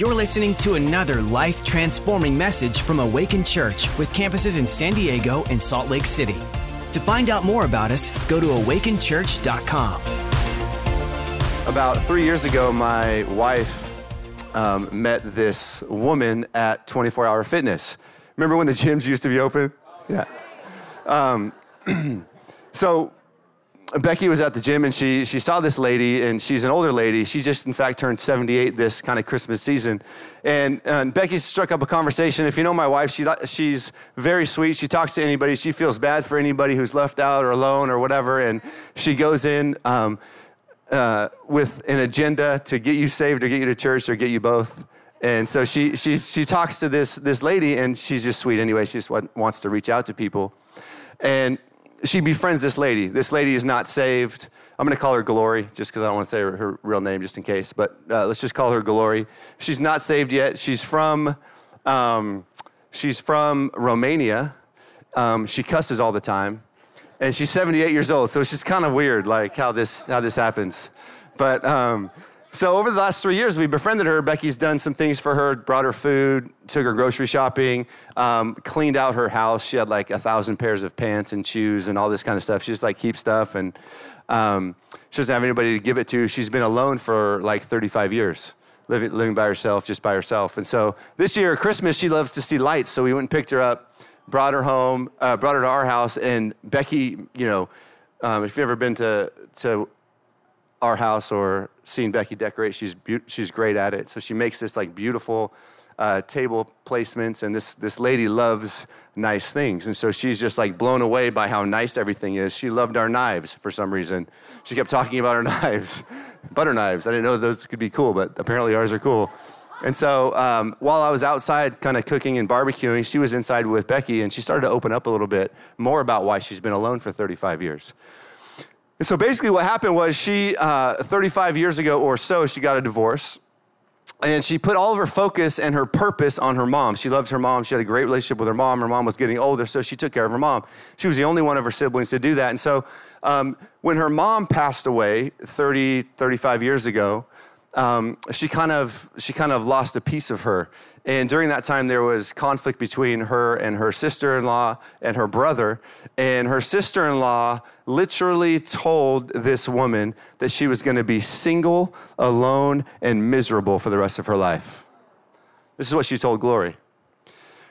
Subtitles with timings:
[0.00, 5.44] You're listening to another life transforming message from Awaken Church with campuses in San Diego
[5.50, 6.38] and Salt Lake City.
[6.92, 10.00] To find out more about us, go to awakenchurch.com.
[11.66, 17.98] About three years ago, my wife um, met this woman at 24 Hour Fitness.
[18.36, 19.70] Remember when the gyms used to be open?
[20.08, 20.24] Yeah.
[21.04, 21.52] Um,
[22.72, 23.12] so
[23.98, 26.92] Becky was at the gym and she, she saw this lady, and she's an older
[26.92, 27.24] lady.
[27.24, 30.00] She just, in fact, turned 78 this kind of Christmas season.
[30.44, 32.46] And, and Becky struck up a conversation.
[32.46, 34.76] If you know my wife, she, she's very sweet.
[34.76, 35.56] She talks to anybody.
[35.56, 38.40] She feels bad for anybody who's left out or alone or whatever.
[38.40, 38.62] And
[38.94, 40.20] she goes in um,
[40.92, 44.30] uh, with an agenda to get you saved or get you to church or get
[44.30, 44.84] you both.
[45.20, 48.86] And so she, she, she talks to this, this lady, and she's just sweet anyway.
[48.86, 50.54] She just wants to reach out to people.
[51.18, 51.58] And
[52.04, 53.08] she befriends this lady.
[53.08, 54.48] This lady is not saved.
[54.78, 56.80] I'm going to call her Glory just because I don't want to say her, her,
[56.82, 59.26] real name just in case, but uh, let's just call her Glory.
[59.58, 60.58] She's not saved yet.
[60.58, 61.36] She's from,
[61.84, 62.46] um,
[62.90, 64.54] she's from Romania.
[65.14, 66.62] Um, she cusses all the time.
[67.20, 70.20] And she's 78 years old, so it's just kind of weird, like how this, how
[70.20, 70.90] this happens.
[71.36, 72.10] But um,
[72.52, 74.20] so over the last three years, we befriended her.
[74.22, 78.96] Becky's done some things for her, brought her food, took her grocery shopping, um, cleaned
[78.96, 79.64] out her house.
[79.64, 82.42] She had like a thousand pairs of pants and shoes and all this kind of
[82.42, 82.64] stuff.
[82.64, 83.78] She just like keeps stuff and
[84.28, 84.74] um,
[85.10, 86.26] she doesn't have anybody to give it to.
[86.26, 88.54] She's been alone for like 35 years,
[88.88, 90.56] living, living by herself, just by herself.
[90.56, 92.90] And so this year, Christmas, she loves to see lights.
[92.90, 93.92] So we went and picked her up,
[94.26, 96.16] brought her home, uh, brought her to our house.
[96.16, 97.68] And Becky, you know,
[98.22, 99.88] um, if you've ever been to, to
[100.82, 102.74] our house or seen Becky decorate.
[102.74, 104.08] She's be- she's great at it.
[104.08, 105.52] So she makes this like beautiful
[105.98, 110.78] uh, table placements, and this this lady loves nice things, and so she's just like
[110.78, 112.56] blown away by how nice everything is.
[112.56, 114.26] She loved our knives for some reason.
[114.64, 116.02] She kept talking about our knives,
[116.52, 117.06] butter knives.
[117.06, 119.30] I didn't know those could be cool, but apparently ours are cool.
[119.82, 123.66] And so um, while I was outside kind of cooking and barbecuing, she was inside
[123.66, 126.60] with Becky, and she started to open up a little bit more about why she's
[126.60, 127.94] been alone for 35 years.
[129.00, 132.76] And so basically, what happened was she, uh, 35 years ago or so, she got
[132.76, 133.40] a divorce.
[134.22, 136.96] And she put all of her focus and her purpose on her mom.
[136.96, 137.64] She loved her mom.
[137.64, 138.80] She had a great relationship with her mom.
[138.80, 140.64] Her mom was getting older, so she took care of her mom.
[140.98, 142.50] She was the only one of her siblings to do that.
[142.50, 142.84] And so
[143.22, 147.24] um, when her mom passed away 30, 35 years ago,
[147.72, 150.70] um, she kind of she kind of lost a piece of her.
[151.04, 155.80] And during that time, there was conflict between her and her sister-in-law and her brother.
[156.16, 162.84] And her sister-in-law literally told this woman that she was going to be single, alone,
[163.00, 164.84] and miserable for the rest of her life.
[165.76, 166.76] This is what she told Glory.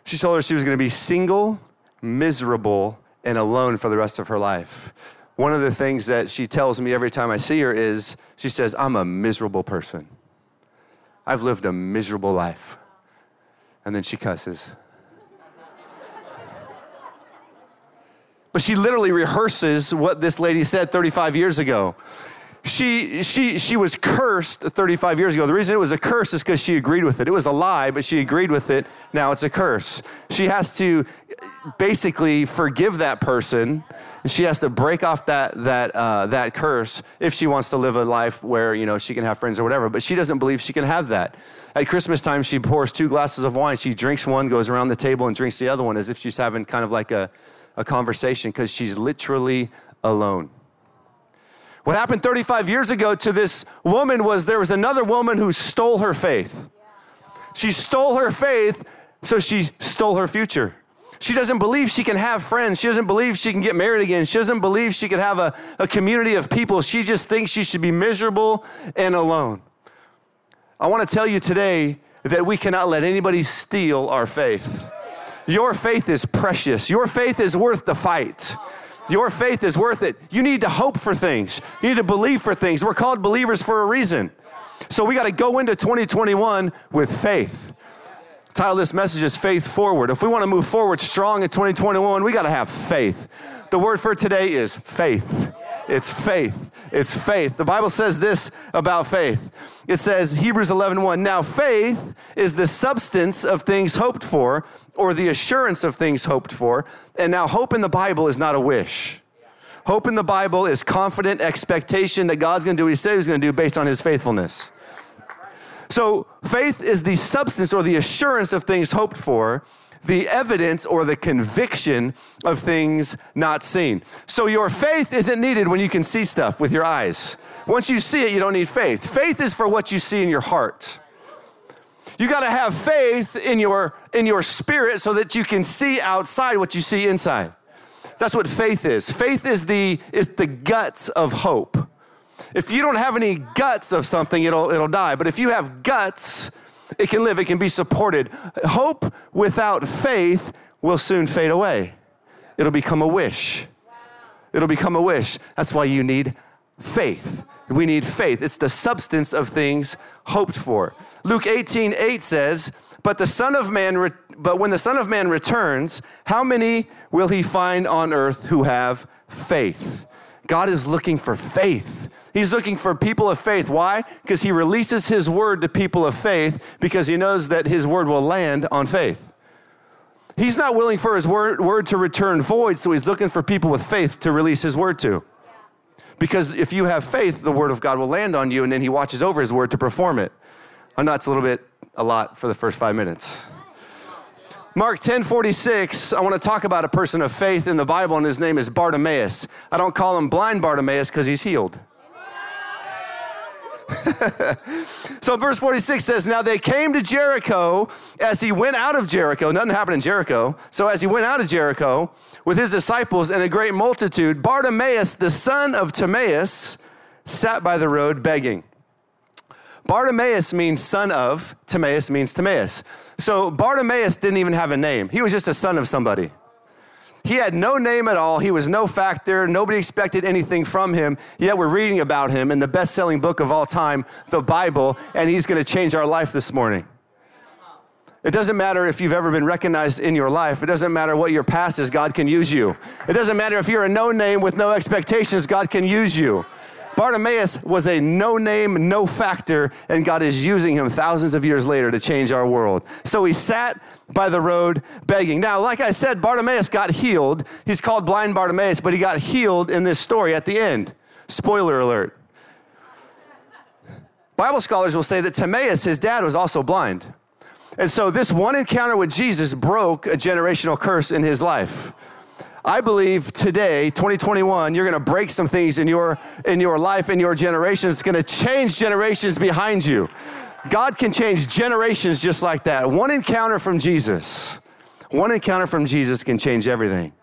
[0.06, 1.60] She told her she was going to be single,
[2.02, 4.92] miserable, and alone for the rest of her life
[5.40, 8.50] one of the things that she tells me every time I see her is she
[8.50, 10.06] says, I'm a miserable person.
[11.26, 12.76] I've lived a miserable life.
[13.90, 14.72] And then she cusses.
[18.52, 21.96] but she literally rehearses what this lady said 35 years ago.
[22.64, 25.48] She, she, she was cursed 35 years ago.
[25.48, 27.28] The reason it was a curse is because she agreed with it.
[27.28, 28.86] It was a lie, but she agreed with it.
[29.14, 30.02] Now it's a curse.
[30.30, 31.06] She has to
[31.78, 33.84] basically forgive that person
[34.26, 37.96] she has to break off that, that, uh, that curse if she wants to live
[37.96, 39.90] a life where, you know, she can have friends or whatever.
[39.90, 41.36] But she doesn't believe she can have that.
[41.76, 43.78] At Christmas time, she pours two glasses of wine.
[43.78, 46.38] She drinks one, goes around the table and drinks the other one as if she's
[46.38, 47.30] having kind of like a,
[47.78, 49.70] a conversation because she's literally
[50.04, 50.50] alone.
[51.84, 56.00] What happened 35 years ago to this woman was there was another woman who stole
[56.00, 56.70] her faith.
[57.56, 58.84] She stole her faith,
[59.22, 60.76] so she stole her future.
[61.20, 62.80] She doesn't believe she can have friends.
[62.80, 64.24] She doesn't believe she can get married again.
[64.24, 66.82] She doesn't believe she can have a, a community of people.
[66.82, 68.64] She just thinks she should be miserable
[68.96, 69.62] and alone.
[70.80, 74.90] I want to tell you today that we cannot let anybody steal our faith.
[75.46, 76.90] Your faith is precious.
[76.90, 78.56] Your faith is worth the fight.
[79.10, 80.16] Your faith is worth it.
[80.30, 81.62] You need to hope for things.
[81.82, 82.84] You need to believe for things.
[82.84, 84.32] We're called believers for a reason.
[84.90, 87.74] So we got to go into 2021 with faith
[88.60, 90.10] title of this message is Faith Forward.
[90.10, 93.30] If we want to move forward strong in 2021, we got to have faith.
[93.72, 95.54] The word for today is faith.
[95.90, 96.70] It's faith.
[96.92, 97.58] It's faith.
[97.58, 99.52] The Bible says this about faith.
[99.88, 104.66] It says, Hebrews 11 1, now faith is the substance of things hoped for,
[104.96, 106.86] or the assurance of things hoped for.
[107.18, 109.22] And now hope in the Bible is not a wish.
[109.88, 113.16] Hope in the Bible is confident expectation that God's going to do what He said
[113.16, 114.72] He's going to do based on His faithfulness.
[115.90, 119.64] So faith is the substance or the assurance of things hoped for,
[120.04, 122.14] the evidence or the conviction
[122.44, 124.02] of things not seen.
[124.28, 127.38] So your faith isn't needed when you can see stuff with your eyes.
[127.68, 129.14] Once you see it, you don't need faith.
[129.14, 131.00] Faith is for what you see in your heart.
[132.18, 136.02] You got to have faith in your in your spirit so that you can see
[136.02, 137.54] outside what you see inside.
[138.18, 139.10] That's what faith is.
[139.10, 141.78] Faith is the is the guts of hope.
[142.54, 145.16] If you don't have any guts of something, it'll it'll die.
[145.16, 146.52] But if you have guts,
[146.98, 148.30] it can live, it can be supported.
[148.64, 150.52] Hope without faith
[150.82, 151.94] will soon fade away.
[152.58, 153.68] It'll become a wish.
[154.54, 155.38] It'll become a wish.
[155.56, 156.36] That's why you need
[156.80, 157.44] faith.
[157.70, 158.42] We need faith.
[158.42, 159.96] It's the substance of things
[160.26, 160.96] hoped for.
[161.24, 162.72] Luke 18, 8 says,
[163.04, 166.88] But the Son of Man, re- but when the Son of Man returns, how many
[167.12, 170.08] will he find on earth who have faith?
[170.50, 172.10] God is looking for faith.
[172.34, 173.70] He's looking for people of faith.
[173.70, 174.04] Why?
[174.24, 178.08] Because he releases his word to people of faith because he knows that his word
[178.08, 179.32] will land on faith.
[180.36, 183.70] He's not willing for his word, word to return void, so he's looking for people
[183.70, 185.24] with faith to release his word to.
[186.18, 188.82] Because if you have faith, the word of God will land on you, and then
[188.82, 190.32] he watches over his word to perform it.
[190.98, 193.46] I know it's a little bit a lot for the first five minutes.
[194.80, 198.16] Mark 10 46, I want to talk about a person of faith in the Bible,
[198.16, 199.46] and his name is Bartimaeus.
[199.74, 201.78] I don't call him blind Bartimaeus because he's healed.
[205.20, 207.90] so verse 46 says, Now they came to Jericho
[208.22, 209.52] as he went out of Jericho.
[209.52, 210.56] Nothing happened in Jericho.
[210.72, 212.10] So as he went out of Jericho
[212.46, 216.78] with his disciples and a great multitude, Bartimaeus, the son of Timaeus,
[217.26, 218.64] sat by the road begging.
[219.90, 222.84] Bartimaeus means son of, Timaeus means Timaeus.
[223.18, 225.10] So Bartimaeus didn't even have a name.
[225.10, 226.30] He was just a son of somebody.
[227.24, 228.38] He had no name at all.
[228.38, 229.48] He was no factor.
[229.48, 231.18] Nobody expected anything from him.
[231.40, 234.96] Yet we're reading about him in the best selling book of all time, the Bible,
[235.16, 236.86] and he's going to change our life this morning.
[238.24, 240.62] It doesn't matter if you've ever been recognized in your life.
[240.62, 242.78] It doesn't matter what your past is, God can use you.
[243.08, 246.46] It doesn't matter if you're a no name with no expectations, God can use you.
[247.00, 251.66] Bartimaeus was a no name, no factor, and God is using him thousands of years
[251.66, 252.84] later to change our world.
[253.06, 255.40] So he sat by the road begging.
[255.40, 257.46] Now, like I said, Bartimaeus got healed.
[257.66, 260.94] He's called blind Bartimaeus, but he got healed in this story at the end.
[261.30, 262.20] Spoiler alert.
[264.36, 267.14] Bible scholars will say that Timaeus, his dad, was also blind.
[267.78, 271.94] And so this one encounter with Jesus broke a generational curse in his life.
[272.64, 277.10] I believe today, 2021, you're going to break some things in your in your life
[277.10, 277.90] in your generation.
[277.90, 280.10] It's going to change generations behind you.
[280.70, 282.92] God can change generations just like that.
[282.92, 284.60] One encounter from Jesus,
[285.10, 287.14] one encounter from Jesus can change everything.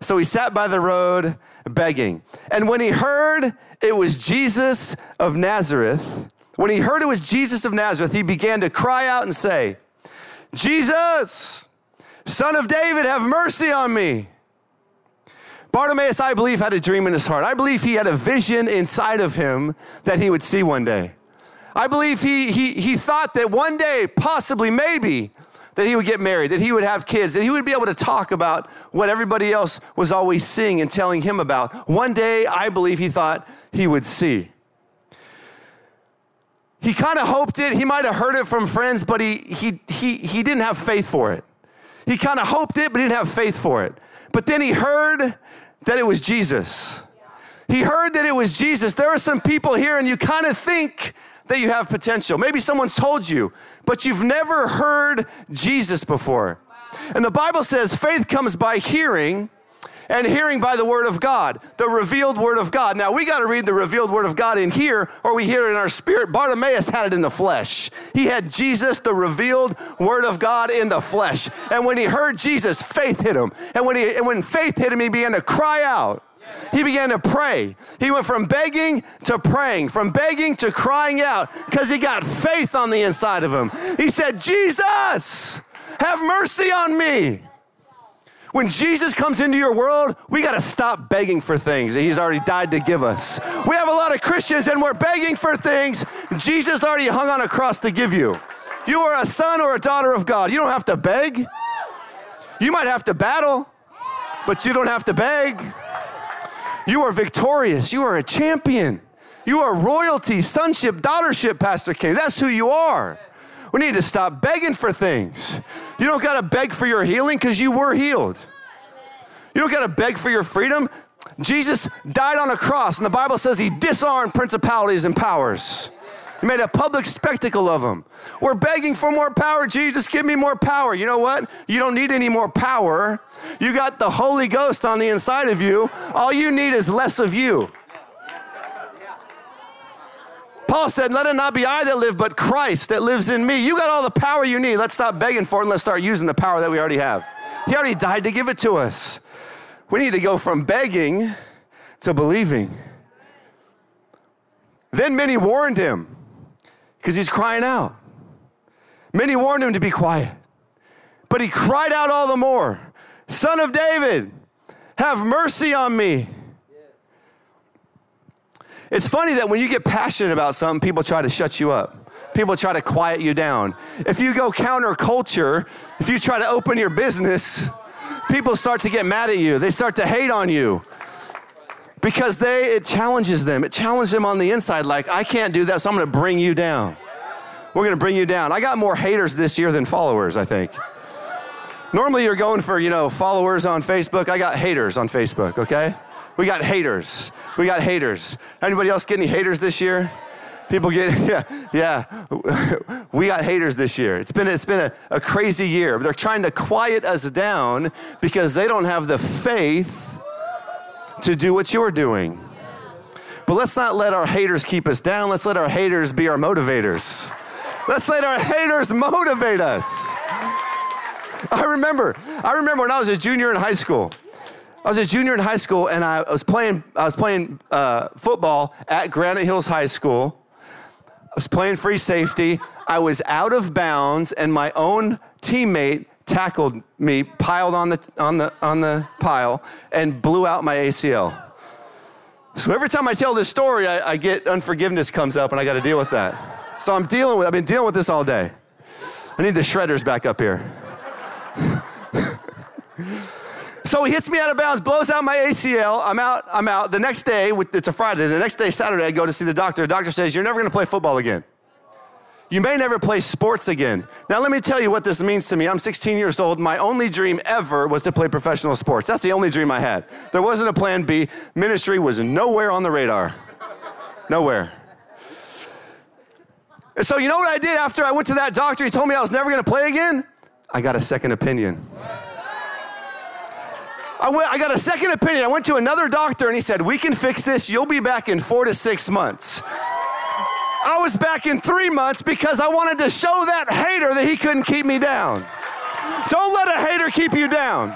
[0.00, 1.36] So he sat by the road
[1.68, 2.22] begging.
[2.50, 3.52] And when he heard
[3.82, 8.60] it was Jesus of Nazareth, when he heard it was Jesus of Nazareth, he began
[8.62, 9.76] to cry out and say,
[10.54, 11.68] Jesus,
[12.24, 14.28] son of David, have mercy on me.
[15.70, 17.44] Bartimaeus, I believe, had a dream in his heart.
[17.44, 19.74] I believe he had a vision inside of him
[20.04, 21.12] that he would see one day.
[21.74, 25.30] I believe he, he, he thought that one day, possibly, maybe,
[25.74, 27.86] that he would get married, that he would have kids, that he would be able
[27.86, 31.88] to talk about what everybody else was always seeing and telling him about.
[31.88, 34.50] One day, I believe he thought he would see.
[36.80, 37.74] He kind of hoped it.
[37.74, 41.08] He might have heard it from friends, but he, he, he, he didn't have faith
[41.08, 41.44] for it.
[42.06, 43.94] He kind of hoped it, but he didn't have faith for it.
[44.32, 45.36] But then he heard
[45.84, 47.02] that it was Jesus.
[47.68, 48.94] He heard that it was Jesus.
[48.94, 51.12] There are some people here, and you kind of think
[51.46, 52.38] that you have potential.
[52.38, 53.52] Maybe someone's told you,
[53.84, 56.58] but you've never heard Jesus before.
[57.14, 59.50] And the Bible says faith comes by hearing,
[60.08, 62.96] and hearing by the word of God, the revealed word of God.
[62.96, 65.66] Now we got to read the revealed word of God in here, or we hear
[65.66, 66.32] it in our spirit.
[66.32, 67.90] Bartimaeus had it in the flesh.
[68.14, 71.48] He had Jesus, the revealed word of God, in the flesh.
[71.70, 73.52] And when he heard Jesus, faith hit him.
[73.74, 76.24] And when he and when faith hit him, he began to cry out.
[76.72, 77.76] He began to pray.
[78.00, 82.74] He went from begging to praying, from begging to crying out, because he got faith
[82.74, 83.70] on the inside of him.
[83.96, 85.60] He said, Jesus,
[86.00, 87.42] have mercy on me.
[88.52, 92.18] When Jesus comes into your world, we got to stop begging for things that He's
[92.18, 93.38] already died to give us.
[93.66, 96.04] We have a lot of Christians and we're begging for things
[96.38, 98.38] Jesus already hung on a cross to give you.
[98.86, 100.50] You are a son or a daughter of God.
[100.50, 101.46] You don't have to beg.
[102.60, 103.68] You might have to battle,
[104.46, 105.60] but you don't have to beg.
[106.86, 107.92] You are victorious.
[107.92, 109.02] You are a champion.
[109.44, 112.14] You are royalty, sonship, daughtership, Pastor King.
[112.14, 113.18] That's who you are.
[113.78, 115.60] We need to stop begging for things.
[116.00, 118.44] You don't got to beg for your healing because you were healed.
[119.54, 120.90] You don't got to beg for your freedom.
[121.38, 125.92] Jesus died on a cross, and the Bible says he disarmed principalities and powers.
[126.40, 128.04] He made a public spectacle of them.
[128.40, 129.68] We're begging for more power.
[129.68, 130.92] Jesus, give me more power.
[130.92, 131.48] You know what?
[131.68, 133.20] You don't need any more power.
[133.60, 135.88] You got the Holy Ghost on the inside of you.
[136.16, 137.70] All you need is less of you.
[140.68, 143.66] Paul said, Let it not be I that live, but Christ that lives in me.
[143.66, 144.76] You got all the power you need.
[144.76, 147.26] Let's stop begging for it and let's start using the power that we already have.
[147.66, 149.18] He already died to give it to us.
[149.90, 151.32] We need to go from begging
[152.00, 152.76] to believing.
[154.92, 156.16] Then many warned him
[156.98, 157.96] because he's crying out.
[159.12, 160.34] Many warned him to be quiet,
[161.28, 162.78] but he cried out all the more
[163.28, 164.32] Son of David,
[164.96, 166.28] have mercy on me.
[168.90, 171.94] It's funny that when you get passionate about something, people try to shut you up.
[172.34, 173.74] People try to quiet you down.
[174.06, 175.66] If you go counterculture,
[175.98, 177.68] if you try to open your business,
[178.30, 179.58] people start to get mad at you.
[179.58, 180.84] They start to hate on you
[182.00, 183.64] because they it challenges them.
[183.64, 186.18] It challenges them on the inside like I can't do that, so I'm going to
[186.18, 186.96] bring you down.
[187.74, 188.52] We're going to bring you down.
[188.52, 190.72] I got more haters this year than followers, I think.
[191.92, 194.28] Normally you're going for, you know, followers on Facebook.
[194.28, 195.94] I got haters on Facebook, okay?
[196.36, 197.32] We got haters.
[197.58, 198.38] We got haters.
[198.62, 200.12] Anybody else get any haters this year?
[200.70, 203.04] People get, yeah, yeah.
[203.10, 204.16] We got haters this year.
[204.16, 205.98] It's been, it's been a, a crazy year.
[205.98, 210.20] They're trying to quiet us down because they don't have the faith
[211.22, 212.38] to do what you're doing.
[213.44, 215.28] But let's not let our haters keep us down.
[215.28, 217.34] Let's let our haters be our motivators.
[217.88, 220.12] Let's let our haters motivate us.
[221.50, 224.12] I remember, I remember when I was a junior in high school.
[224.88, 226.82] I was a junior in high school, and I was playing.
[226.96, 230.42] I was playing uh, football at Granite Hills High School.
[230.62, 232.58] I was playing free safety.
[232.86, 238.38] I was out of bounds, and my own teammate tackled me, piled on the on
[238.38, 241.38] the on the pile, and blew out my ACL.
[242.56, 245.66] So every time I tell this story, I, I get unforgiveness comes up, and I
[245.66, 246.80] got to deal with that.
[246.80, 247.46] So I'm dealing with.
[247.46, 248.52] I've been dealing with this all day.
[249.36, 250.64] I need the shredders back up here.
[253.88, 256.02] So he hits me out of bounds, blows out my ACL.
[256.04, 256.44] I'm out.
[256.52, 256.90] I'm out.
[256.90, 258.26] The next day, it's a Friday.
[258.26, 259.80] The next day, Saturday, I go to see the doctor.
[259.80, 261.42] The doctor says, You're never going to play football again.
[262.50, 264.06] You may never play sports again.
[264.28, 265.66] Now, let me tell you what this means to me.
[265.66, 266.58] I'm 16 years old.
[266.58, 269.06] My only dream ever was to play professional sports.
[269.06, 270.04] That's the only dream I had.
[270.32, 271.28] There wasn't a plan B.
[271.54, 273.34] Ministry was nowhere on the radar.
[274.28, 274.70] Nowhere.
[276.94, 278.84] And so, you know what I did after I went to that doctor?
[278.84, 280.26] He told me I was never going to play again.
[280.74, 281.86] I got a second opinion.
[284.20, 285.44] I, went, I got a second opinion.
[285.44, 287.70] I went to another doctor and he said, We can fix this.
[287.70, 289.62] You'll be back in four to six months.
[289.64, 294.36] I was back in three months because I wanted to show that hater that he
[294.36, 295.44] couldn't keep me down.
[296.30, 297.94] Don't let a hater keep you down.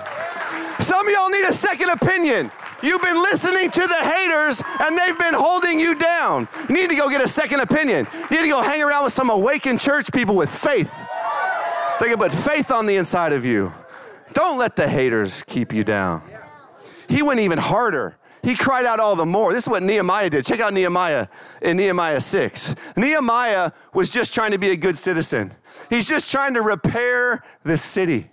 [0.81, 2.51] Some of y'all need a second opinion.
[2.83, 6.49] You've been listening to the haters and they've been holding you down.
[6.69, 8.07] You need to go get a second opinion.
[8.31, 10.93] You need to go hang around with some Awaken Church people with faith.
[12.01, 13.73] They can put faith on the inside of you.
[14.33, 16.23] Don't let the haters keep you down.
[17.09, 18.17] He went even harder.
[18.43, 19.53] He cried out all the more.
[19.53, 20.45] This is what Nehemiah did.
[20.45, 21.29] Check out Nehemiah
[21.61, 22.75] in Nehemiah 6.
[22.97, 25.53] Nehemiah was just trying to be a good citizen.
[25.89, 28.31] He's just trying to repair the city,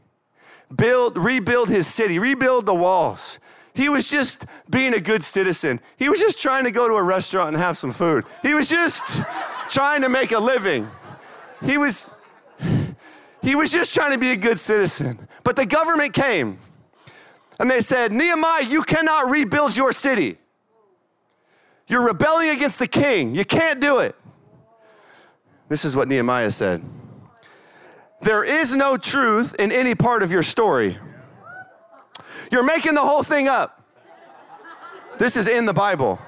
[0.75, 3.39] build, rebuild his city, rebuild the walls.
[3.75, 5.79] He was just being a good citizen.
[5.97, 8.25] He was just trying to go to a restaurant and have some food.
[8.41, 9.23] He was just
[9.69, 10.89] trying to make a living.
[11.63, 12.11] He was
[13.41, 15.27] he was just trying to be a good citizen.
[15.43, 16.59] But the government came
[17.59, 20.37] and they said, Nehemiah, you cannot rebuild your city.
[21.87, 23.33] You're rebelling against the king.
[23.35, 24.15] You can't do it.
[25.67, 26.83] This is what Nehemiah said
[28.21, 30.97] There is no truth in any part of your story.
[32.51, 33.83] You're making the whole thing up.
[35.17, 36.19] This is in the Bible.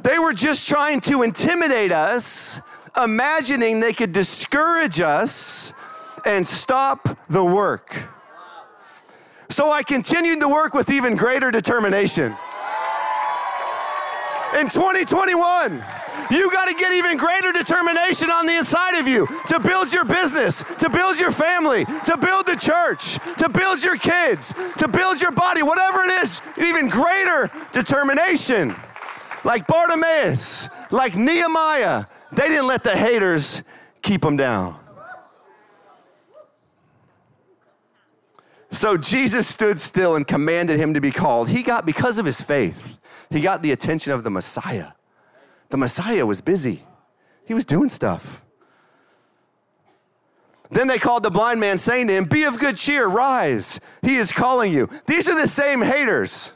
[0.00, 2.60] They were just trying to intimidate us
[2.96, 5.72] imagining they could discourage us
[6.24, 7.96] and stop the work.
[9.50, 12.36] So I continued to work with even greater determination.
[14.58, 15.84] In 2021,
[16.30, 20.04] you got to get even greater determination on the inside of you to build your
[20.04, 25.20] business, to build your family, to build the church, to build your kids, to build
[25.20, 28.74] your body, whatever it is, even greater determination.
[29.44, 33.62] Like Bartimaeus, like Nehemiah, they didn't let the haters
[34.02, 34.78] keep them down.
[38.70, 41.48] So Jesus stood still and commanded him to be called.
[41.48, 44.92] He got, because of his faith, he got the attention of the Messiah.
[45.70, 46.84] The Messiah was busy,
[47.44, 48.42] he was doing stuff.
[50.70, 53.80] Then they called the blind man, saying to him, Be of good cheer, rise.
[54.02, 54.90] He is calling you.
[55.06, 56.52] These are the same haters.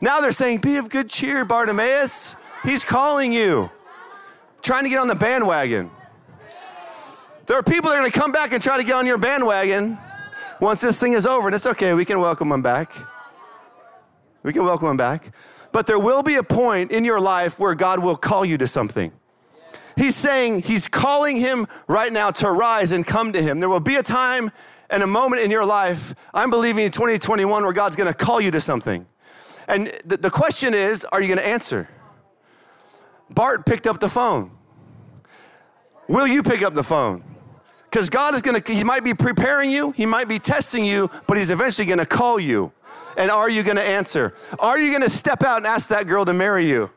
[0.00, 2.36] Now they're saying, Be of good cheer, Bartimaeus.
[2.64, 3.70] He's calling you
[4.64, 5.90] trying to get on the bandwagon.
[7.46, 9.18] There are people that are going to come back and try to get on your
[9.18, 9.98] bandwagon
[10.58, 11.92] once this thing is over, and it's okay.
[11.92, 12.90] We can welcome them back.
[14.42, 15.32] We can welcome them back.
[15.70, 18.66] But there will be a point in your life where God will call you to
[18.66, 19.12] something.
[19.96, 23.60] He's saying he's calling him right now to rise and come to him.
[23.60, 24.50] There will be a time
[24.88, 28.50] and a moment in your life, I'm believing in 2021, where God's gonna call you
[28.52, 29.06] to something.
[29.68, 31.88] And the, the question is, are you gonna answer?
[33.34, 34.50] Bart picked up the phone.
[36.08, 37.24] Will you pick up the phone?
[37.90, 41.36] Because God is gonna, He might be preparing you, He might be testing you, but
[41.36, 42.72] He's eventually gonna call you.
[43.16, 44.34] And are you gonna answer?
[44.58, 46.90] Are you gonna step out and ask that girl to marry you?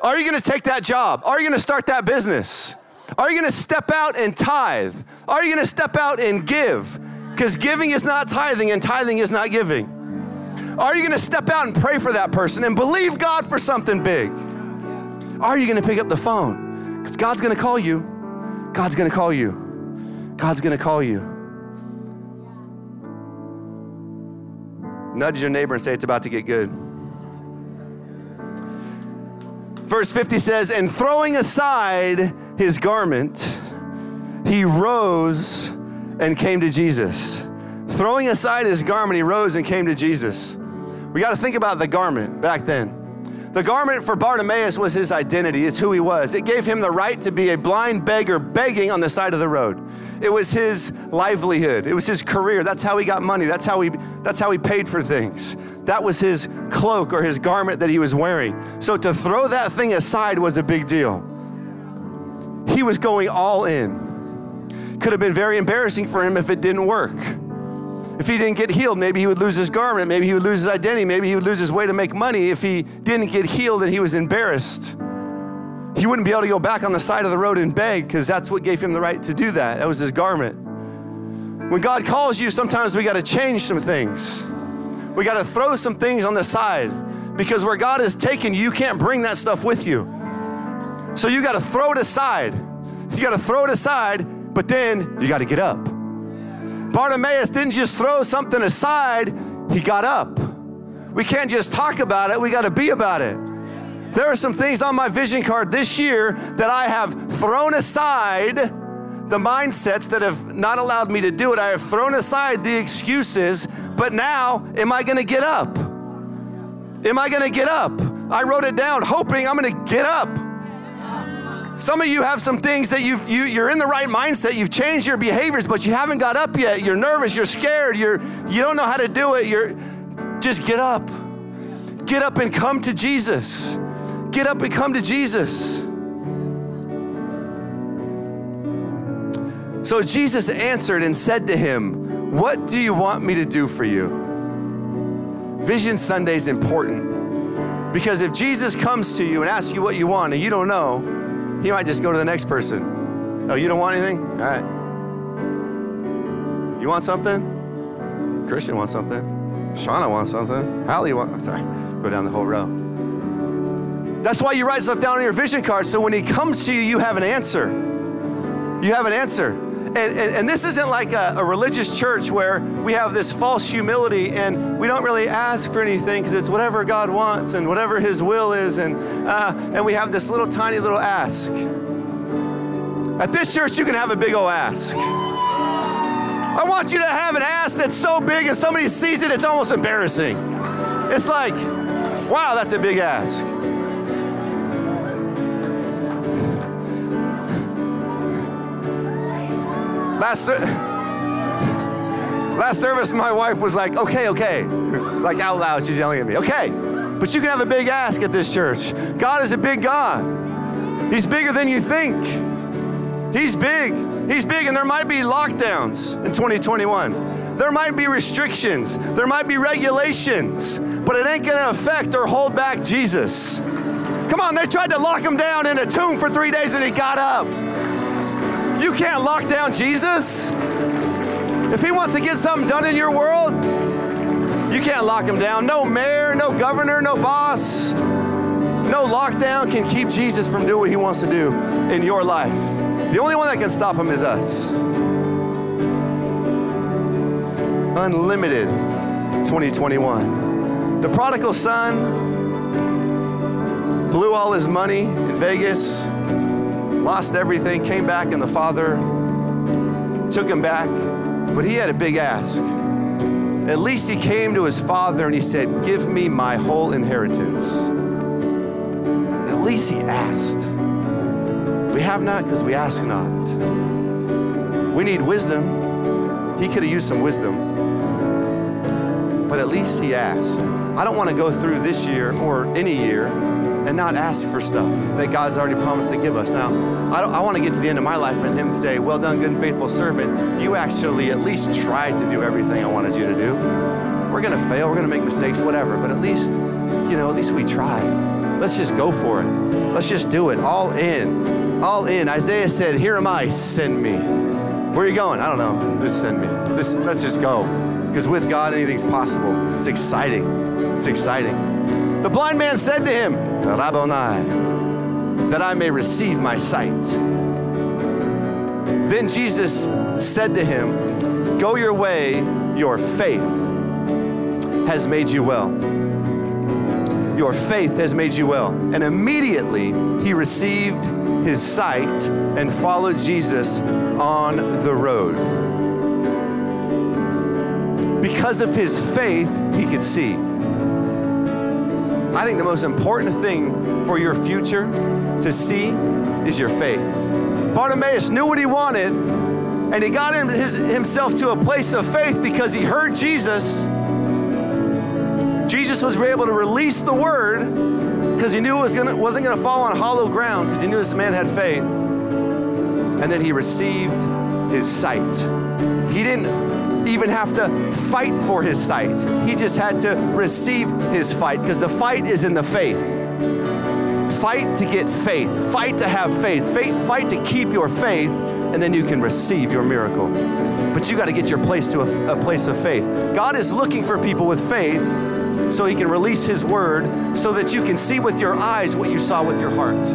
[0.00, 1.22] Are you gonna take that job?
[1.24, 2.74] Are you gonna start that business?
[3.18, 4.96] Are you gonna step out and tithe?
[5.28, 6.98] Are you gonna step out and give?
[7.30, 10.01] Because giving is not tithing and tithing is not giving.
[10.78, 14.02] Are you gonna step out and pray for that person and believe God for something
[14.02, 14.30] big?
[15.40, 17.02] Are you gonna pick up the phone?
[17.02, 18.00] Because God's gonna call you.
[18.72, 20.34] God's gonna call you.
[20.36, 21.20] God's gonna call you.
[25.14, 26.70] Nudge your neighbor and say, It's about to get good.
[29.84, 33.58] Verse 50 says, And throwing aside his garment,
[34.46, 35.68] he rose
[36.18, 37.44] and came to Jesus.
[37.88, 40.56] Throwing aside his garment, he rose and came to Jesus.
[41.12, 43.02] We got to think about the garment back then.
[43.52, 46.34] The garment for Bartimaeus was his identity, it's who he was.
[46.34, 49.40] It gave him the right to be a blind beggar begging on the side of
[49.40, 49.78] the road.
[50.22, 52.64] It was his livelihood, it was his career.
[52.64, 53.90] That's how he got money, that's how he,
[54.22, 55.54] that's how he paid for things.
[55.84, 58.80] That was his cloak or his garment that he was wearing.
[58.80, 61.18] So to throw that thing aside was a big deal.
[62.68, 64.98] He was going all in.
[64.98, 67.12] Could have been very embarrassing for him if it didn't work.
[68.18, 70.60] If he didn't get healed, maybe he would lose his garment, maybe he would lose
[70.60, 72.50] his identity, maybe he would lose his way to make money.
[72.50, 74.96] If he didn't get healed and he was embarrassed,
[75.96, 78.06] he wouldn't be able to go back on the side of the road and beg
[78.06, 79.78] because that's what gave him the right to do that.
[79.78, 80.56] That was his garment.
[81.70, 84.42] When God calls you, sometimes we got to change some things.
[85.16, 86.90] We got to throw some things on the side
[87.36, 90.02] because where God has taken you, you can't bring that stuff with you.
[91.14, 92.54] So you got to throw it aside.
[93.10, 95.91] You got to throw it aside, but then you got to get up.
[96.92, 99.34] Bartimaeus didn't just throw something aside,
[99.70, 100.38] he got up.
[101.12, 103.36] We can't just talk about it, we got to be about it.
[104.12, 108.56] There are some things on my vision card this year that I have thrown aside
[108.56, 111.58] the mindsets that have not allowed me to do it.
[111.58, 115.74] I have thrown aside the excuses, but now am I going to get up?
[115.78, 117.98] Am I going to get up?
[118.30, 120.28] I wrote it down hoping I'm going to get up.
[121.76, 124.54] Some of you have some things that you've, you, you're in the right mindset.
[124.54, 126.82] You've changed your behaviors, but you haven't got up yet.
[126.82, 127.34] You're nervous.
[127.34, 127.96] You're scared.
[127.96, 129.46] You're, you don't know how to do it.
[129.46, 129.74] You're,
[130.40, 131.08] just get up.
[132.04, 133.78] Get up and come to Jesus.
[134.30, 135.78] Get up and come to Jesus.
[139.88, 143.84] So Jesus answered and said to him, What do you want me to do for
[143.84, 144.20] you?
[145.62, 150.06] Vision Sunday is important because if Jesus comes to you and asks you what you
[150.06, 151.21] want and you don't know,
[151.62, 153.50] he might just go to the next person.
[153.50, 154.18] Oh, you don't want anything?
[154.20, 154.82] All right.
[156.80, 158.46] You want something?
[158.48, 159.22] Christian wants something.
[159.74, 160.86] Shauna wants something.
[160.86, 161.62] Hallie wants, sorry,
[162.02, 162.66] go down the whole row.
[164.22, 166.74] That's why you write stuff down on your vision card so when he comes to
[166.74, 167.70] you, you have an answer.
[168.82, 169.56] You have an answer.
[169.94, 173.68] And, and, and, this isn't like a, a, religious church where we have this false
[173.68, 178.00] humility and we don't really ask for anything because it's whatever God wants and whatever
[178.00, 178.96] His will is, and,
[179.28, 181.52] uh, and we have this little tiny little ask.
[183.20, 184.96] At this church, you can have a big old ask.
[184.96, 189.44] I want you to have an ask that's so big and somebody sees it, it's
[189.44, 190.38] almost embarrassing.
[191.10, 191.54] It's like,
[192.30, 193.44] wow, that's a big ask.
[200.22, 200.46] Last,
[202.56, 204.62] last service, my wife was like, okay, okay.
[204.62, 206.68] Like out loud, she's yelling at me, okay.
[207.18, 208.94] But you can have a big ask at this church.
[209.18, 211.12] God is a big God.
[211.12, 212.24] He's bigger than you think.
[213.34, 213.94] He's big.
[214.30, 217.56] He's big, and there might be lockdowns in 2021.
[217.56, 218.98] There might be restrictions.
[218.98, 223.58] There might be regulations, but it ain't gonna affect or hold back Jesus.
[223.58, 226.84] Come on, they tried to lock him down in a tomb for three days and
[226.84, 227.61] he got up.
[228.82, 230.50] You can't lock down Jesus.
[231.72, 233.54] If he wants to get something done in your world,
[234.74, 235.66] you can't lock him down.
[235.66, 240.96] No mayor, no governor, no boss, no lockdown can keep Jesus from doing what he
[240.96, 241.52] wants to do
[241.92, 242.58] in your life.
[243.12, 244.72] The only one that can stop him is us.
[247.96, 248.66] Unlimited
[249.46, 251.00] 2021.
[251.02, 252.00] The prodigal son
[254.10, 256.02] blew all his money in Vegas
[257.02, 258.96] lost everything, came back, and the father
[260.30, 260.88] took him back.
[261.54, 262.62] But he had a big ask.
[263.68, 267.74] At least he came to his father and he said, Give me my whole inheritance.
[269.50, 270.66] At least he asked.
[271.94, 273.46] We have not because we ask not.
[274.94, 276.58] We need wisdom.
[276.58, 277.72] He could have used some wisdom
[279.52, 280.62] but at least he asked.
[280.96, 283.26] I don't want to go through this year or any year
[283.86, 286.50] and not ask for stuff that God's already promised to give us.
[286.50, 286.72] Now,
[287.12, 289.18] I, I want to get to the end of my life and Him say, Well
[289.18, 290.60] done, good and faithful servant.
[290.60, 293.54] You actually at least tried to do everything I wanted you to do.
[294.32, 297.28] We're going to fail, we're going to make mistakes, whatever, but at least, you know,
[297.28, 298.02] at least we tried.
[298.60, 299.46] Let's just go for it.
[299.92, 300.60] Let's just do it.
[300.60, 301.82] All in.
[301.82, 302.28] All in.
[302.28, 304.12] Isaiah said, Here am I, send me.
[304.92, 305.40] Where are you going?
[305.40, 306.04] I don't know.
[306.04, 306.46] Just send me.
[306.46, 307.64] Let's just go.
[308.06, 309.78] Because with God, anything's possible.
[309.78, 310.46] It's exciting.
[310.96, 312.22] It's exciting.
[312.22, 317.02] The blind man said to him, Rabboni, that I may receive my sight.
[319.08, 319.84] Then Jesus
[320.24, 322.38] said to him, Go your way,
[322.76, 323.42] your faith
[324.86, 325.70] has made you well.
[327.36, 328.70] Your faith has made you well.
[328.94, 329.86] And immediately
[330.24, 331.04] he received
[331.44, 335.36] his sight and followed Jesus on the road
[338.22, 340.34] because of his faith, he could see.
[342.34, 344.90] I think the most important thing for your future
[345.42, 345.88] to see
[346.48, 347.00] is your faith.
[347.74, 352.10] Bartimaeus knew what he wanted, and he got him, his, himself to a place of
[352.10, 353.80] faith because he heard Jesus.
[355.70, 357.60] Jesus was able to release the word
[358.34, 360.88] because he knew it was gonna, wasn't going to fall on hollow ground because he
[360.88, 361.84] knew this man had faith.
[361.84, 364.22] And then he received
[364.72, 365.20] his sight.
[366.10, 366.71] He didn't
[367.06, 369.20] even have to fight for his sight.
[369.48, 373.00] He just had to receive his fight because the fight is in the faith.
[374.40, 376.64] Fight to get faith, fight to have faith,
[377.06, 380.28] fight to keep your faith, and then you can receive your miracle.
[380.92, 383.04] But you got to get your place to a, a place of faith.
[383.34, 385.02] God is looking for people with faith
[385.72, 389.10] so he can release his word so that you can see with your eyes what
[389.10, 390.06] you saw with your heart.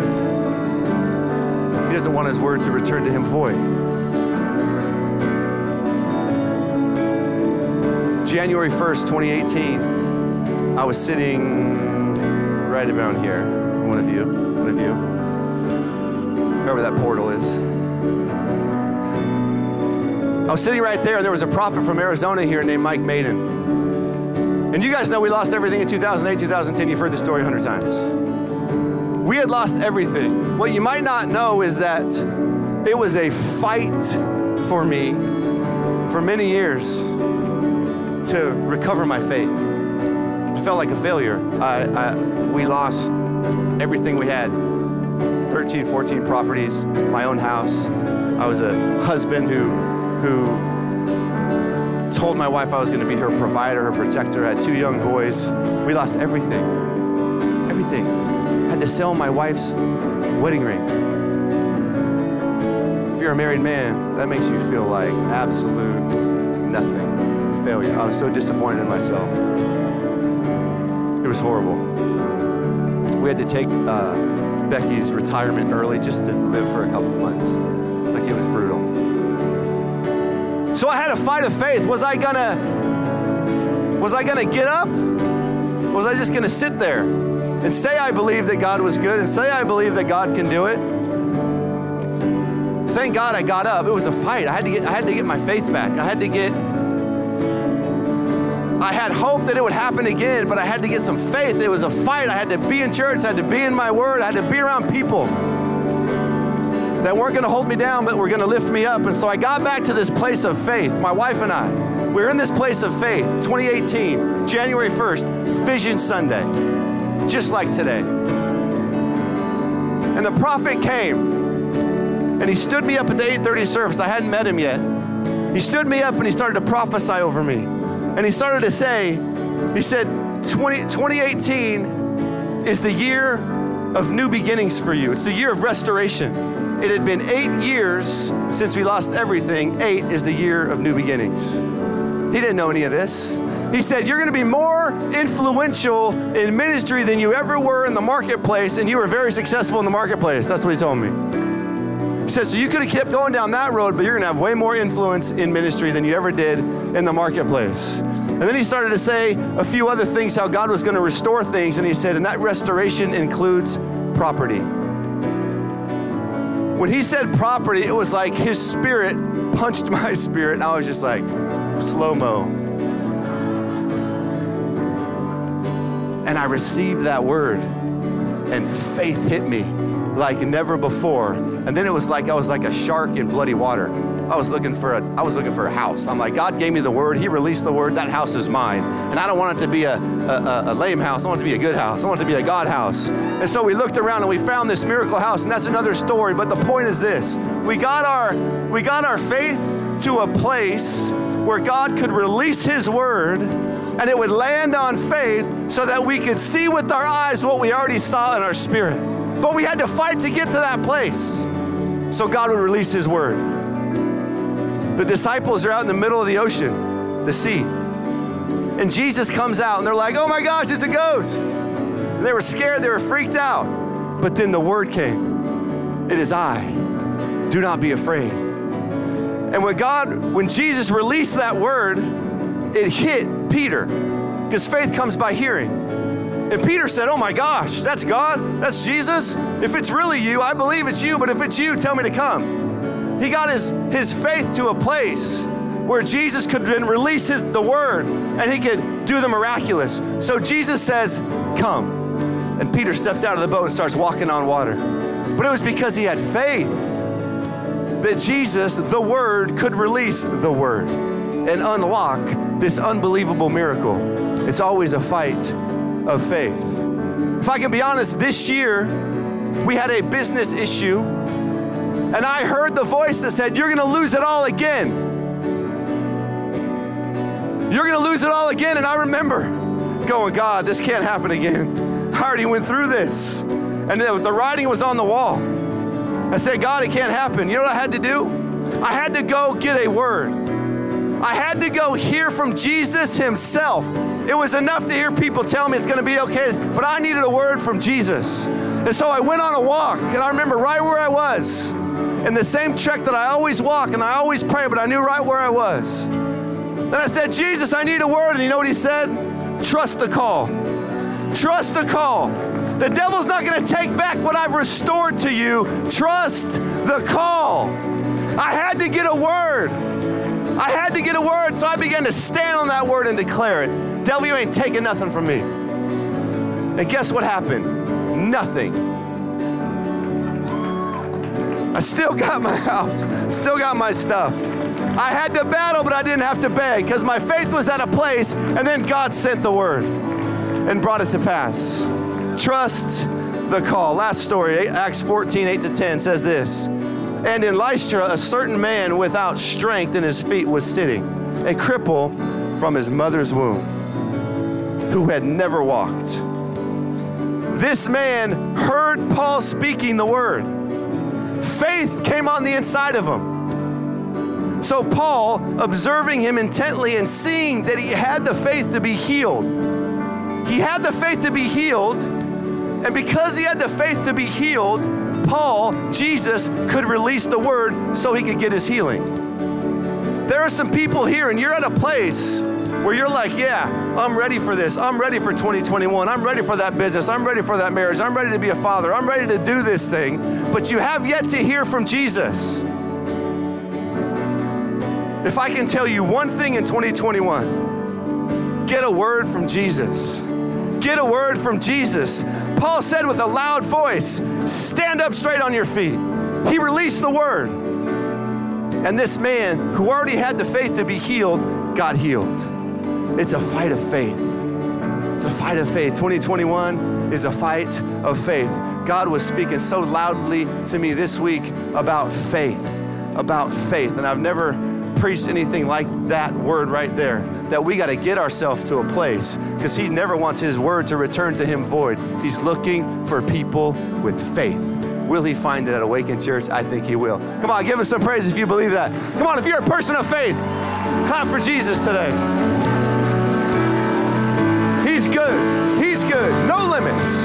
[1.88, 3.77] He doesn't want his word to return to him void.
[8.28, 12.16] January 1st, 2018, I was sitting
[12.68, 13.46] right around here.
[13.88, 14.94] One of you, one of you,
[16.60, 17.58] wherever that portal is.
[20.50, 23.00] I was sitting right there, and there was a prophet from Arizona here named Mike
[23.00, 24.74] Maiden.
[24.74, 26.90] And you guys know we lost everything in 2008, 2010.
[26.90, 27.96] You've heard the story a hundred times.
[29.26, 30.58] We had lost everything.
[30.58, 32.06] What you might not know is that
[32.86, 34.04] it was a fight
[34.68, 35.13] for me
[36.12, 37.07] for many years
[38.30, 39.50] to recover my faith.
[39.50, 41.40] I felt like a failure.
[41.62, 43.10] I, I, we lost
[43.82, 44.52] everything we had
[45.52, 47.86] 13, 14 properties, my own house.
[47.86, 49.70] I was a husband who,
[50.20, 54.46] who told my wife I was going to be her provider, her protector.
[54.46, 55.54] I had two young boys.
[55.86, 57.70] We lost everything.
[57.70, 58.06] Everything.
[58.08, 59.72] I had to sell my wife's
[60.42, 60.82] wedding ring.
[63.16, 66.02] If you're a married man, that makes you feel like absolute
[66.70, 67.37] nothing
[67.68, 68.00] failure.
[68.00, 69.30] I was so disappointed in myself.
[71.26, 71.76] It was horrible.
[73.20, 77.46] We had to take uh, Becky's retirement early just to live for a couple months.
[78.18, 78.80] Like it was brutal.
[80.78, 81.86] So I had a fight of faith.
[81.86, 82.56] Was I gonna
[84.00, 84.88] was I gonna get up?
[84.88, 89.28] Was I just gonna sit there and say I believe that God was good and
[89.28, 90.78] say I believe that God can do it?
[92.94, 93.86] Thank God I got up.
[93.88, 94.48] It was a fight.
[94.48, 95.92] I had to get I had to get my faith back.
[96.00, 96.54] I had to get
[98.82, 101.60] I had hope that it would happen again, but I had to get some faith.
[101.60, 102.30] It was a fight.
[102.30, 104.36] I had to be in church, I had to be in my word, I had
[104.36, 105.26] to be around people
[107.04, 109.06] that weren't going to hold me down, but were going to lift me up.
[109.06, 111.72] And so I got back to this place of faith, my wife and I.
[112.10, 116.44] We are in this place of faith, 2018, January 1st, Vision Sunday,
[117.28, 118.00] just like today.
[120.18, 124.00] And the prophet came and he stood me up at the 8:30 service.
[124.00, 124.80] I hadn't met him yet.
[125.54, 127.77] He stood me up and he started to prophesy over me.
[128.18, 129.12] And he started to say,
[129.76, 130.08] he said,
[130.50, 133.36] 20, 2018 is the year
[133.96, 135.12] of new beginnings for you.
[135.12, 136.82] It's the year of restoration.
[136.82, 139.80] It had been eight years since we lost everything.
[139.84, 141.54] Eight is the year of new beginnings.
[142.34, 143.36] He didn't know any of this.
[143.72, 147.94] He said, You're going to be more influential in ministry than you ever were in
[147.94, 150.48] the marketplace, and you were very successful in the marketplace.
[150.48, 152.24] That's what he told me.
[152.24, 154.28] He said, So you could have kept going down that road, but you're going to
[154.28, 156.60] have way more influence in ministry than you ever did
[156.98, 158.00] in the marketplace.
[158.00, 161.02] And then he started to say a few other things how God was going to
[161.02, 161.78] restore things.
[161.78, 163.78] And he said, and that restoration includes
[164.16, 164.60] property.
[166.78, 169.16] When he said property, it was like his spirit
[169.54, 170.56] punched my spirit.
[170.56, 171.22] And I was just like,
[171.84, 172.46] slow mo.
[176.26, 179.64] And I received that word, and faith hit me
[180.18, 181.34] like never before.
[181.34, 183.88] And then it was like I was like a shark in bloody water.
[184.30, 186.06] I was looking for a I was looking for a house.
[186.06, 188.84] I'm like, God gave me the word, He released the word, that house is mine.
[188.84, 191.46] And I don't want it to be a, a, a lame house, I want it
[191.46, 192.04] to be a good house.
[192.04, 193.08] I want it to be a God house.
[193.08, 196.34] And so we looked around and we found this miracle house, and that's another story.
[196.34, 198.36] But the point is this we got our
[198.68, 199.60] we got our faith
[200.04, 205.72] to a place where God could release His word and it would land on faith
[205.72, 209.00] so that we could see with our eyes what we already saw in our spirit.
[209.42, 211.48] But we had to fight to get to that place
[212.16, 213.57] so God would release His word.
[214.98, 217.60] The disciples are out in the middle of the ocean, the sea.
[217.60, 221.44] And Jesus comes out and they're like, oh my gosh, it's a ghost.
[221.44, 224.22] And they were scared, they were freaked out.
[224.22, 226.72] But then the word came It is I.
[227.52, 228.32] Do not be afraid.
[228.32, 232.00] And when God, when Jesus released that word,
[232.76, 235.70] it hit Peter because faith comes by hearing.
[236.52, 239.36] And Peter said, Oh my gosh, that's God, that's Jesus.
[239.62, 242.10] If it's really you, I believe it's you, but if it's you, tell me to
[242.10, 242.57] come.
[243.22, 245.46] He got his, his faith to a place
[245.88, 250.02] where Jesus could then release his, the word and he could do the miraculous.
[250.20, 251.20] So Jesus says,
[251.58, 252.60] Come.
[252.60, 254.76] And Peter steps out of the boat and starts walking on water.
[255.38, 256.70] But it was because he had faith
[258.02, 264.48] that Jesus, the Word, could release the Word and unlock this unbelievable miracle.
[264.48, 265.54] It's always a fight
[266.08, 266.62] of faith.
[267.40, 268.86] If I can be honest, this year
[269.66, 271.00] we had a business issue
[272.15, 274.89] and I heard the voice that said, You're going to lose it all again.
[277.70, 278.78] You're going to lose it all again.
[278.78, 279.43] And I remember
[280.06, 282.15] going, God, this can't happen again.
[282.15, 283.41] I already went through this.
[283.41, 285.36] And the, the writing was on the wall.
[286.34, 287.50] I said, God, it can't happen.
[287.50, 288.26] You know what I had to do?
[288.82, 290.32] I had to go get a word.
[291.22, 293.86] I had to go hear from Jesus himself.
[294.30, 297.00] It was enough to hear people tell me it's going to be okay, but I
[297.00, 298.46] needed a word from Jesus.
[298.46, 301.74] And so I went on a walk, and I remember right where I was
[302.28, 305.00] in the same track that I always walk and I always pray, but I knew
[305.00, 306.08] right where I was.
[306.08, 308.32] Then I said, Jesus, I need a word.
[308.34, 309.08] And you know what he said?
[309.64, 310.48] Trust the call.
[311.36, 312.30] Trust the call.
[312.80, 315.66] The devil's not going to take back what I've restored to you.
[315.90, 317.70] Trust the call.
[318.40, 319.72] I had to get a word.
[320.58, 323.18] I had to get a word, so I began to stand on that word and
[323.18, 324.04] declare it.
[324.04, 325.40] Devil, you ain't taking nothing from me.
[325.40, 328.32] And guess what happened?
[328.32, 328.97] Nothing.
[331.78, 334.34] I still got my house, still got my stuff.
[334.98, 337.80] I had to battle, but I didn't have to beg because my faith was at
[337.80, 341.82] a place, and then God sent the word and brought it to pass.
[342.44, 343.08] Trust
[343.52, 343.94] the call.
[343.94, 346.66] Last story, Acts 14, 8 to 10 says this.
[346.66, 351.04] And in Lystra, a certain man without strength in his feet was sitting,
[351.46, 352.10] a cripple
[352.60, 353.62] from his mother's womb,
[354.90, 356.08] who had never walked.
[357.62, 360.57] This man heard Paul speaking the word
[361.43, 364.63] faith came on the inside of him.
[364.63, 369.45] So, Paul, observing him intently and seeing that he had the faith to be healed,
[370.47, 374.26] he had the faith to be healed, and because he had the faith to be
[374.26, 374.82] healed,
[375.28, 380.26] Paul, Jesus, could release the word so he could get his healing.
[380.28, 382.41] There are some people here, and you're at a place
[382.84, 383.66] where you're like, yeah,
[383.98, 384.78] I'm ready for this.
[384.78, 386.08] I'm ready for 2021.
[386.08, 387.10] I'm ready for that business.
[387.10, 388.00] I'm ready for that marriage.
[388.00, 388.94] I'm ready to be a father.
[388.94, 390.20] I'm ready to do this thing.
[390.52, 392.62] But you have yet to hear from Jesus.
[395.28, 400.20] If I can tell you one thing in 2021, get a word from Jesus.
[400.80, 402.24] Get a word from Jesus.
[402.58, 405.98] Paul said with a loud voice, Stand up straight on your feet.
[406.48, 407.50] He released the word.
[407.50, 412.57] And this man, who already had the faith to be healed, got healed.
[413.20, 414.17] It's a fight of faith.
[415.15, 415.96] It's a fight of faith.
[415.96, 418.52] 2021 is a fight of faith.
[418.86, 421.43] God was speaking so loudly to me this week
[421.74, 422.84] about faith,
[423.15, 423.98] about faith.
[423.98, 424.54] And I've never
[425.00, 427.22] preached anything like that word right there.
[427.50, 430.88] That we got to get ourselves to a place because He never wants His word
[430.88, 431.98] to return to Him void.
[432.22, 433.72] He's looking for people
[434.04, 434.62] with faith.
[435.08, 436.50] Will He find it at Awaken Church?
[436.50, 437.17] I think He will.
[437.41, 438.91] Come on, give Him some praise if you believe that.
[439.13, 440.36] Come on, if you're a person of faith,
[441.08, 442.12] clap for Jesus today.
[445.08, 445.82] He's good.
[445.82, 446.48] He's good.
[446.50, 447.24] No limits.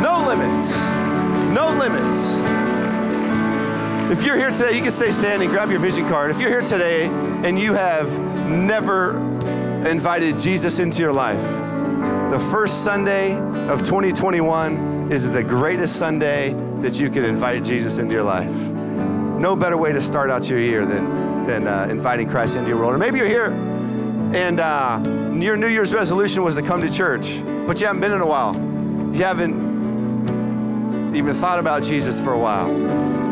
[0.00, 0.74] No limits.
[1.52, 2.38] No limits.
[4.10, 6.30] If you're here today, you can stay standing, grab your vision card.
[6.30, 9.18] If you're here today and you have never
[9.86, 11.46] invited Jesus into your life,
[12.30, 13.36] the first Sunday
[13.68, 18.50] of 2021 is the greatest Sunday that you can invite Jesus into your life.
[18.50, 22.78] No better way to start out your year than, than uh, inviting Christ into your
[22.78, 22.94] world.
[22.94, 23.50] Or maybe you're here
[24.34, 25.00] and uh,
[25.36, 27.40] your New Year's resolution was to come to church.
[27.68, 28.54] but you haven't been in a while.
[29.14, 32.68] You haven't even thought about Jesus for a while.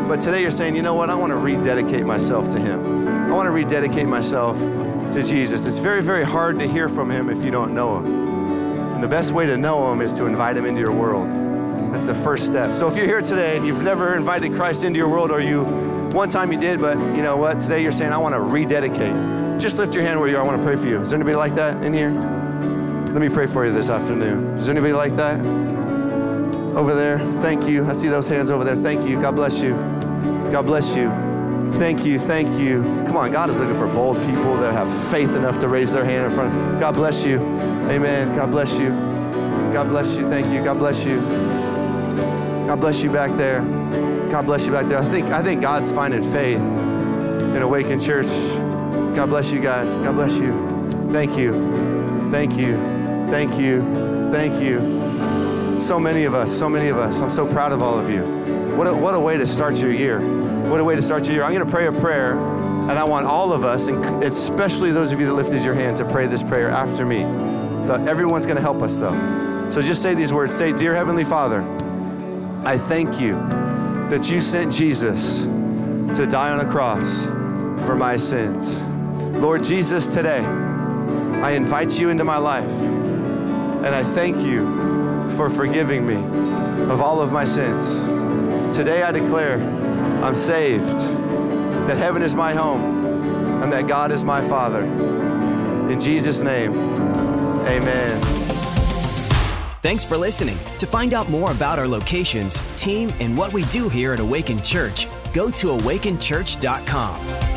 [0.07, 1.09] But today you're saying, you know what?
[1.09, 3.07] I want to rededicate myself to Him.
[3.07, 5.65] I want to rededicate myself to Jesus.
[5.65, 8.05] It's very, very hard to hear from Him if you don't know Him.
[8.93, 11.29] And the best way to know Him is to invite Him into your world.
[11.93, 12.75] That's the first step.
[12.75, 15.65] So if you're here today and you've never invited Christ into your world, or you
[16.13, 17.59] one time you did, but you know what?
[17.59, 19.42] Today you're saying, I want to rededicate.
[19.63, 20.41] Just lift your hand where you are.
[20.41, 20.99] I want to pray for you.
[20.99, 22.11] Is there anybody like that in here?
[22.11, 24.57] Let me pray for you this afternoon.
[24.57, 25.39] Is there anybody like that?
[26.75, 27.19] Over there.
[27.41, 27.87] Thank you.
[27.87, 28.75] I see those hands over there.
[28.75, 29.21] Thank you.
[29.21, 29.71] God bless you.
[30.51, 31.07] God bless you.
[31.79, 32.19] Thank you.
[32.19, 32.81] Thank you.
[33.07, 36.03] Come on, God is looking for bold people that have faith enough to raise their
[36.03, 36.81] hand in front.
[36.81, 37.37] God bless you.
[37.89, 38.35] Amen.
[38.35, 38.89] God bless you.
[39.71, 40.29] God bless you.
[40.29, 40.61] Thank you.
[40.61, 41.21] God bless you.
[42.67, 43.61] God bless you back there.
[44.29, 44.99] God bless you back there.
[44.99, 48.27] I think I think God's finding faith in Awaken Church.
[49.15, 49.93] God bless you guys.
[49.95, 50.73] God bless you.
[51.11, 51.51] Thank you.
[52.31, 52.75] Thank you.
[53.29, 53.81] Thank you.
[54.31, 55.79] Thank you.
[55.79, 57.19] So many of us, so many of us.
[57.19, 58.23] I'm so proud of all of you.
[58.75, 60.19] What a, what a way to start your year.
[60.69, 61.43] What a way to start your year.
[61.43, 65.11] I'm going to pray a prayer, and I want all of us, and especially those
[65.11, 67.23] of you that lifted your hand, to pray this prayer after me.
[67.85, 69.69] But everyone's going to help us, though.
[69.69, 71.61] So just say these words Say, Dear Heavenly Father,
[72.65, 73.33] I thank you
[74.09, 77.25] that you sent Jesus to die on a cross
[77.85, 78.81] for my sins.
[79.41, 86.07] Lord Jesus, today, I invite you into my life, and I thank you for forgiving
[86.07, 86.15] me
[86.91, 88.03] of all of my sins.
[88.75, 89.59] Today, I declare
[90.23, 90.85] I'm saved,
[91.87, 93.03] that heaven is my home,
[93.61, 94.83] and that God is my Father.
[95.89, 96.73] In Jesus' name,
[97.67, 98.21] amen.
[99.81, 100.57] Thanks for listening.
[100.79, 104.63] To find out more about our locations, team, and what we do here at Awaken
[104.63, 107.52] Church, go to awakenchurch.com.